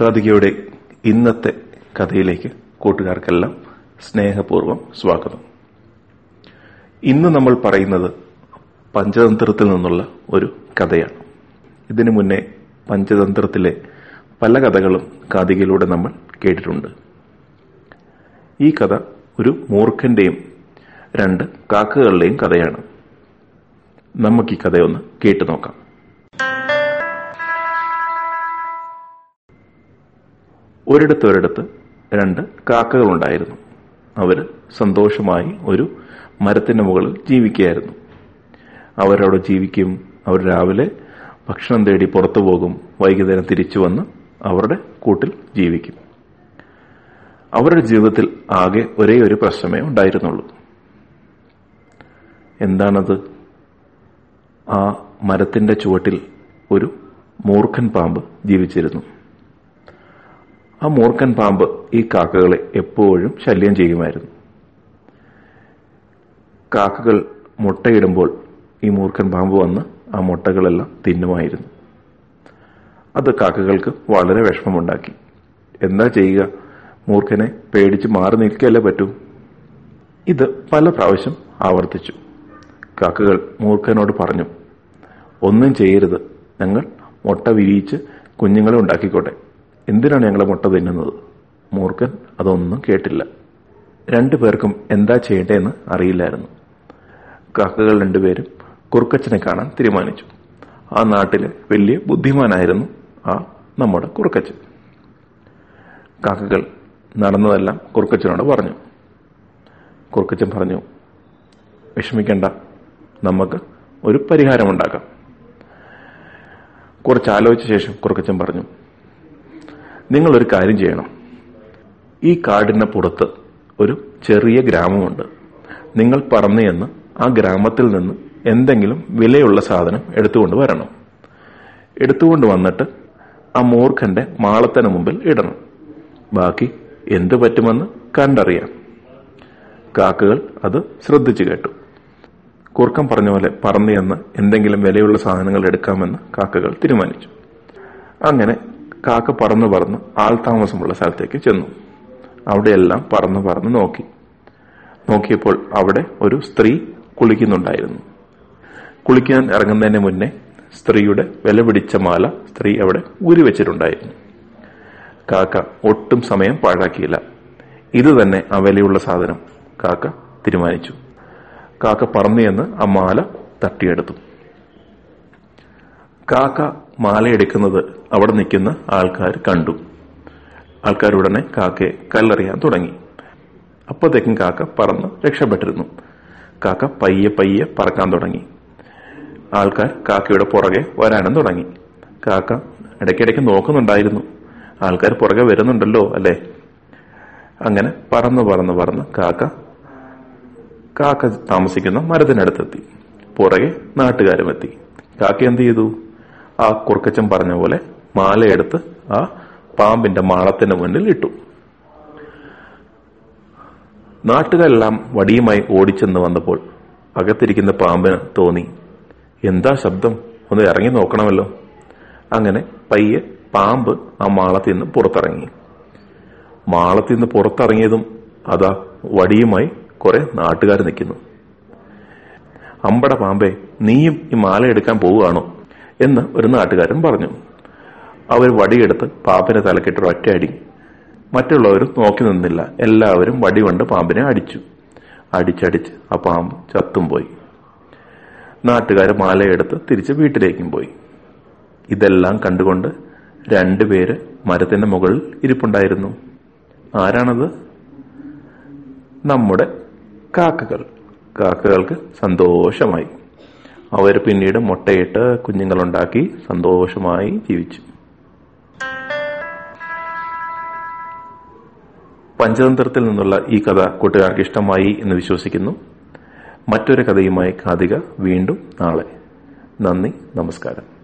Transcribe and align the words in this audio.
കാതികയുടെ 0.00 0.66
ഇന്നത്തെ 1.04 1.52
കഥയിലേക്ക് 2.00 2.50
കൂട്ടുകാർക്കെല്ലാം 2.78 3.56
സ്നേഹപൂർവം 4.00 4.80
സ്വാഗതം. 5.00 5.38
ഇന്ന് 7.02 7.28
നമ്മൾ 7.28 7.54
പറയുന്നത് 7.54 8.10
പഞ്ചതന്ത്രത്തിൽ 8.94 9.68
നിന്നുള്ള 9.68 10.08
ഒരു 10.30 10.56
കഥയാണ്. 10.80 11.24
ഇതിനു 11.90 12.10
മുന്നേ 12.10 12.44
പഞ്ചതന്ത്രത്തിലെ 12.90 13.80
പല 14.42 14.58
കഥകളും 14.58 15.12
കാതികയിലൂടെ 15.34 15.86
നമ്മൾ 15.86 16.12
കേട്ടിട്ടുണ്ട്. 16.44 16.88
ഈ 18.60 18.70
കഥ 18.70 18.94
ഒരു 19.38 19.66
മൂർഖന്റെയും 19.70 20.36
രണ്ട് 21.16 21.44
കാക്കകളുടെയും 21.72 22.36
കഥയാണ്. 22.36 22.82
നമുക്ക് 24.16 24.52
ഈ 24.52 24.58
കഥയൊന്ന് 24.58 25.00
കേട്ടു 25.24 25.44
നോക്കാം. 25.44 25.85
ഒരിടത്തൊരിടത്ത് 30.88 31.60
രണ്ട് 32.14 32.40
കാക്കകളുണ്ടായിരുന്നു. 32.70 33.56
അവർ 34.18 34.54
സന്തോഷമായി 34.76 35.58
ഒരു 35.64 35.96
മരത്തിന്റെ 36.42 36.84
മുകളിൽ 36.84 37.24
ജീവിക്കുകയായിരുന്നു. 37.28 37.92
അവരവിടെ 38.98 39.36
ജീവിക്കും. 39.36 40.08
അവർ 40.26 40.44
രാവിലെ 40.44 40.90
ഭക്ഷണം 41.48 41.84
തേടി 41.84 42.04
പുറത്തു 42.04 42.40
പോകും. 42.40 42.80
വൈകുന്നേരം 43.00 43.42
തിരിച്ചു 43.42 43.78
വന്ന് 43.78 44.02
അവരുടെ 44.42 44.76
കൂട്ടിൽ 45.00 45.32
ജീവിക്കും. 45.56 45.94
അവരുടെ 47.54 47.80
ജീവിതത്തിൽ 47.80 48.38
ആകെ 48.50 48.88
ഒരേ 48.98 49.20
ഒരു 49.20 49.34
പ്രശ്നമേ 49.34 49.80
ഉണ്ടായിരുന്നുള്ളൂ. 49.80 50.48
എന്താണത്? 52.60 53.30
ആ 54.70 55.06
മരത്തിന്റെ 55.22 55.72
ചുവട്ടിൽ 55.72 56.20
ഒരു 56.70 56.94
മൂർഖൻ 57.46 57.88
പാമ്പ് 57.88 58.24
ജീവിച്ചിരുന്നു. 58.46 59.15
ആ 60.82 60.86
മൂർക്കൻ 60.86 61.32
പാമ്പ് 61.32 61.84
ഈ 61.94 62.08
കാക്കകളെ 62.14 62.72
എപ്പോഴും 62.74 63.34
ശല്യം 63.46 63.74
ചെയ്യുമായിരുന്നു. 63.74 64.26
കാക്കകൾ 66.74 67.26
മുട്ടയിടുമ്പോൾ 67.60 68.40
ഈ 68.84 68.88
മൂർഖൻ 68.88 69.30
പാമ്പ് 69.30 69.64
വന്ന് 69.64 69.80
ആ 70.16 70.20
മുട്ടകളെല്ലാം 70.20 70.90
തിന്നുമായിരുന്നു. 71.06 71.66
അത് 73.16 73.34
കാക്കകൾക്ക് 73.34 73.92
വളരെ 74.10 74.40
വിഷമമുണ്ടാക്കി. 74.40 75.12
എന്താ 75.82 76.06
ചെയ്യുക? 76.08 76.48
മൂർഖനെ 77.08 77.52
പേടിച്ച് 77.74 78.08
മാറി 78.08 78.36
നിൽക്കല്ലേ 78.36 78.80
പറ്റൂ? 78.80 79.14
ഇത് 80.28 80.68
പല 80.72 80.88
പ്രാവശ്യം 80.88 81.36
ആവർത്തിച്ചു. 81.60 82.12
കാക്കകൾ 83.02 83.54
മൂർഖനോട് 83.60 84.12
പറഞ്ഞു 84.20 84.44
ഒന്നും 85.42 85.74
ചെയ്യരുത്. 85.74 86.20
ഞങ്ങൾ 86.60 86.84
മുട്ട 87.26 87.48
വിരിയിച്ച് 87.48 87.96
കുഞ്ഞുങ്ങളെ 88.36 88.78
ഉണ്ടാക്കിക്കോട്ടെ. 88.78 89.45
എന്തിനാണ് 89.88 90.26
ഞങ്ങളെ 90.26 90.44
മുട്ട 90.44 90.66
തിന്നുന്നത്? 90.66 91.12
മൂർഖൻ 91.72 92.12
അതൊന്നും 92.40 92.82
കേട്ടില്ല. 92.88 93.24
രണ്ടു 94.10 94.36
പേർക്കും 94.36 94.80
എന്താ 94.90 95.16
ചെയ്യേണ്ടതെന്ന് 95.16 95.70
അറിയില്ലായിരുന്നു. 95.88 96.46
കാക്കകൾ 97.58 98.00
രണ്ടുപേരും 98.00 98.44
കുറുക്കച്ചനെ 98.88 99.38
കാണാൻ 99.38 99.70
തീരുമാനിച്ചു. 99.80 100.24
ആ 100.98 101.02
നാട്ടിലെ 101.02 101.48
വലിയ 101.48 101.98
ബുദ്ധിമാനായിരുന്നു 102.06 102.86
ആ 103.26 103.54
നമ്മുടെ 103.78 104.06
കുറുക്കച്ചൻ. 104.06 104.54
കാക്കകൾ 106.28 106.66
നടന്നതെല്ലാം 107.18 107.80
കുറുക്കച്ചനോട് 107.96 108.42
പറഞ്ഞു. 108.42 108.72
കുറുക്കച്ചൻ 110.10 110.50
പറഞ്ഞു 110.50 110.82
വിഷമിക്കണ്ട 111.96 112.44
നമുക്ക് 113.24 113.60
ഒരു 114.04 114.26
പരിഹാരമുണ്ടാക്കാം. 114.30 115.02
കുറച്ച് 117.02 117.30
ആലോചിച്ച 117.30 117.66
ശേഷം 117.66 117.92
കുറുക്കച്ചൻ 117.92 118.38
പറഞ്ഞു 118.38 118.62
നിങ്ങൾ 120.12 120.36
ഒരു 120.36 120.46
കാര്യം 120.52 120.78
ചെയ്യണം. 120.78 121.06
ഈ 122.24 122.42
കാടിന് 122.48 122.84
പുറത്ത് 122.84 123.26
ഒരു 123.80 124.06
ചെറിയ 124.26 124.60
ഗ്രാമമുണ്ട്. 124.60 125.22
നിങ്ങൾ 125.96 126.28
പറന്നു 126.32 126.62
ചെന്ന് 126.62 126.86
ആ 127.22 127.28
ഗ്രാമത്തിൽ 127.28 127.86
നിന്ന് 127.86 128.14
എന്തെങ്കിലും 128.46 129.04
വിലയുള്ള 129.10 129.60
സാധനം 129.60 130.02
എടുത്തുകൊണ്ട് 130.16 130.56
വരണം. 130.56 130.88
എടുത്തുകൊണ്ട് 132.02 132.46
വന്നിട്ട് 132.46 132.82
ആ 133.56 133.60
മൂർഖന്റെ 133.60 134.26
മാളത്തിന് 134.40 134.88
മുമ്പിൽ 134.88 135.20
ഇടണം. 135.24 135.54
ബാക്കി 136.32 136.70
എന്തു 137.08 137.34
പറ്റുമെന്ന് 137.34 137.86
കണ്ടറിയാം. 138.18 138.68
കാക്കകൾ 139.98 140.48
അത് 140.64 140.82
ശ്രദ്ധിച്ചു 141.06 141.44
കേട്ടു. 141.44 141.68
കുർക്കം 142.72 143.08
പറഞ്ഞ 143.08 143.28
പോലെ 143.28 143.50
പറന്നു 143.64 143.92
ചെന്ന് 143.92 144.14
എന്തെങ്കിലും 144.36 144.80
വിലയുള്ള 144.80 145.18
സാധനങ്ങൾ 145.18 145.66
എടുക്കാമെന്ന് 145.66 146.18
കാക്കകൾ 146.38 146.72
തീരുമാനിച്ചു. 146.72 147.28
അങ്ങനെ 148.26 148.56
കാക്ക 149.06 149.30
പറന്നു 149.30 149.66
പറന്ന് 149.66 149.98
ആൾതാമസമുള്ള 150.18 150.94
സ്ഥലത്തേക്ക് 150.94 151.38
ചെന്നു. 151.38 151.66
അവിടെയെല്ലാം 152.48 153.04
പറന്ന് 153.12 153.40
പറന്ന് 153.40 153.74
നോക്കി. 153.74 154.04
നോക്കിയപ്പോൾ 155.10 155.66
അവിടെ 155.76 156.04
ഒരു 156.20 156.40
സ്ത്രീ 156.40 156.78
കുളിക്കുന്നുണ്ടായിരുന്നു. 157.20 157.98
കുളിക്കാൻ 159.02 159.54
ഇറങ്ങുന്നതിന് 159.54 159.98
മുന്നേ 159.98 160.30
സ്ത്രീയുടെ 160.78 161.30
വില 161.44 161.60
പിടിച്ച 161.60 161.96
മാല 161.96 162.28
സ്ത്രീ 162.28 162.78
അവിടെ 162.78 163.02
ഊരി 163.22 163.42
വെച്ചിട്ടുണ്ടായിരുന്നു. 163.42 164.12
കാക്ക 165.32 165.62
ഒട്ടും 165.84 166.22
സമയം 166.22 166.56
പാഴാക്കിയില്ല. 166.56 167.20
ഇത് 167.94 168.22
തന്നെ 168.22 168.42
ആ 168.52 168.58
വിലയുള്ള 168.58 168.98
സാധനം 168.98 169.38
കാക്ക 169.84 170.06
തീരുമാനിച്ചു. 170.08 170.92
കാക്ക 171.84 172.04
പറന്നു 172.04 172.42
എന്ന് 172.42 172.62
ആ 172.62 172.84
മാല 172.84 173.20
തട്ടിയെടുത്തു. 173.64 174.25
കാക്ക 176.32 176.76
മാലയെടുക്കുന്നത് 177.00 177.84
അവിടെ 178.12 178.32
നിൽക്കുന്ന 178.32 178.76
ആൾക്കാർ 178.90 179.40
കണ്ടു. 179.48 179.70
ആൾക്കാർ 180.86 181.14
ഉടനെ 181.14 181.40
കാക്കയെ 181.56 181.90
കല്ലെറിയാൻ 182.14 182.60
തുടങ്ങി. 182.64 182.92
അപ്പോഴത്തേക്കും 183.90 184.38
കാക്ക 184.38 184.62
പറന്ന് 184.62 185.26
രക്ഷപ്പെട്ടിരുന്നു. 185.26 185.84
കാക്ക 186.64 186.84
പയ്യെ 186.84 187.28
പയ്യെ 187.28 187.64
പറക്കാൻ 187.64 188.12
തുടങ്ങി. 188.12 188.44
ആൾക്കാർ 189.54 190.02
കാക്കയുടെ 190.08 190.44
പുറകെ 190.44 190.84
വരാനും 190.98 191.34
തുടങ്ങി. 191.34 191.66
കാക്ക 192.26 192.52
ഇടയ്ക്കിടയ്ക്ക് 193.02 193.48
നോക്കുന്നുണ്ടായിരുന്നു. 193.48 194.20
ആൾക്കാർ 194.82 195.12
പുറകെ 195.14 195.42
വരുന്നുണ്ടല്ലോ 195.42 196.12
അല്ലേ? 196.14 196.36
അങ്ങനെ 197.60 197.92
പറന്ന് 198.12 198.42
പറന്ന് 198.42 198.72
പറന്ന് 198.72 199.04
കാക്ക 199.18 199.44
കാക്ക 201.00 201.26
താമസിക്കുന്ന 201.26 201.98
മരത്തിനടുത്തെത്തി. 201.98 202.82
പുറകെ 203.36 203.74
നാട്ടുകാരും 203.96 204.50
എത്തി 204.50 204.78
കാക്ക 205.20 205.44
എന്ത് 205.44 205.62
ചെയ്തു? 205.62 205.94
ആ 206.60 206.70
കുറുക്കച്ചൻ 206.70 207.28
പറഞ്ഞ 207.28 207.52
പോലെ 207.52 207.78
മാലയെടുത്ത് 208.16 208.76
ആ 209.12 209.24
പാമ്പിന്റെ 209.78 210.22
മാളത്തിന് 210.22 210.74
മുന്നിൽ 210.74 211.08
ഇട്ടു. 211.08 211.26
നാട്ടുകാരെല്ലാം 214.24 215.04
വടിയുമായി 215.12 215.64
ഓടിച്ചെന്ന് 215.70 216.20
വന്നപ്പോൾ 216.20 216.60
അകത്തിരിക്കുന്ന 217.16 217.72
പാമ്പിന് 217.72 218.16
തോന്നി 218.38 218.70
എന്താ 219.44 219.74
ശബ്ദം? 219.74 220.18
ഒന്ന് 220.52 220.64
ഇറങ്ങി 220.64 220.88
നോക്കണമല്ലോ. 220.88 221.58
അങ്ങനെ 222.32 222.64
പയ്യെ 222.90 223.20
പാമ്പ് 223.54 224.00
ആ 224.20 224.26
മാളത്തിൽ 224.26 224.72
നിന്ന് 224.72 224.86
പുറത്തിറങ്ങി. 224.86 225.46
മാളത്തിൽ 226.68 227.12
നിന്ന് 227.12 227.26
പുറത്തിറങ്ങിയതും 227.26 228.18
അതാ 228.48 228.84
വടിയുമായി 229.04 229.70
കുറെ 229.98 230.26
നാട്ടുകാർ 230.34 230.82
നിൽക്കുന്നു. 230.82 231.14
അമ്പട 232.84 233.14
പാമ്പേ 233.14 233.56
നീയും 233.82 234.28
ഈ 234.32 234.34
മാല 234.34 234.66
എടുക്കാൻ 234.66 234.98
പോവുകയാണോ? 234.98 235.55
എന്ന് 236.00 236.20
ഒരു 236.34 236.46
നാട്ടുകാരൻ 236.46 237.02
പറഞ്ഞു. 237.02 237.28
അവർ 238.30 238.52
വടിയെടുത്ത് 238.52 239.04
പാമ്പിനെ 239.04 239.60
തലക്കിട്ട് 239.60 240.00
ഒറ്റയടി. 240.00 240.54
മറ്റുള്ളവർ 241.34 241.84
നോക്കി 241.84 242.24
നിന്നില്ല. 242.24 242.72
എല്ലാവരും 242.80 243.40
വടി 243.40 243.60
കൊണ്ട് 243.60 243.84
പാമ്പിനെ 243.84 244.22
അടിച്ചു. 244.22 244.60
അടിച്ചടിച്ച് 245.34 245.92
ആ 246.12 246.16
പാമ്പ് 246.16 246.56
ചത്തും 246.56 247.08
പോയി. 247.08 247.26
നാട്ടുകാർ 248.64 249.18
മാലയെടുത്ത് 249.18 249.80
തിരിച്ച് 249.90 250.12
വീട്ടിലേക്കും 250.12 250.70
പോയി. 250.70 250.88
ഇതെല്ലാം 251.90 252.36
കണ്ടുകൊണ്ട് 252.36 252.88
രണ്ടുപേര് 253.54 254.16
മരത്തിന്റെ 254.46 254.86
മുകളിൽ 254.86 255.40
ഇരിപ്പുണ്ടായിരുന്നു. 255.44 256.16
ആരാണത്? 257.00 257.50
നമ്മുടെ 259.26 259.80
കാക്കകൾ. 260.38 260.84
കാക്കകൾക്ക് 261.40 261.94
സന്തോഷമായി. 261.94 263.15
അവർ 263.92 264.18
പിന്നീട് 264.18 264.58
മുട്ടയിട്ട് 264.58 265.38
കുഞ്ഞുങ്ങളുണ്ടാക്കി 265.38 266.34
സന്തോഷമായി 266.48 267.30
ജീവിച്ചു. 267.30 267.80
പഞ്ചതന്ത്രത്തിൽ 272.40 273.04
നിന്നുള്ള 273.04 273.40
ഈ 273.48 273.62
കഥ 273.62 273.88
കൂട്ടുകാർക്ക് 273.88 274.40
ഇഷ്ടമായി 274.40 274.98
എന്ന് 275.02 275.14
വിശ്വസിക്കുന്നു. 275.14 275.76
മറ്റൊരു 276.68 277.02
കഥയുമായി 277.02 277.50
കാതിക 277.50 277.96
വീണ്ടും 278.18 278.70
നാളെ. 278.80 279.04
നന്ദി 279.80 280.12
നമസ്കാരം. 280.36 280.95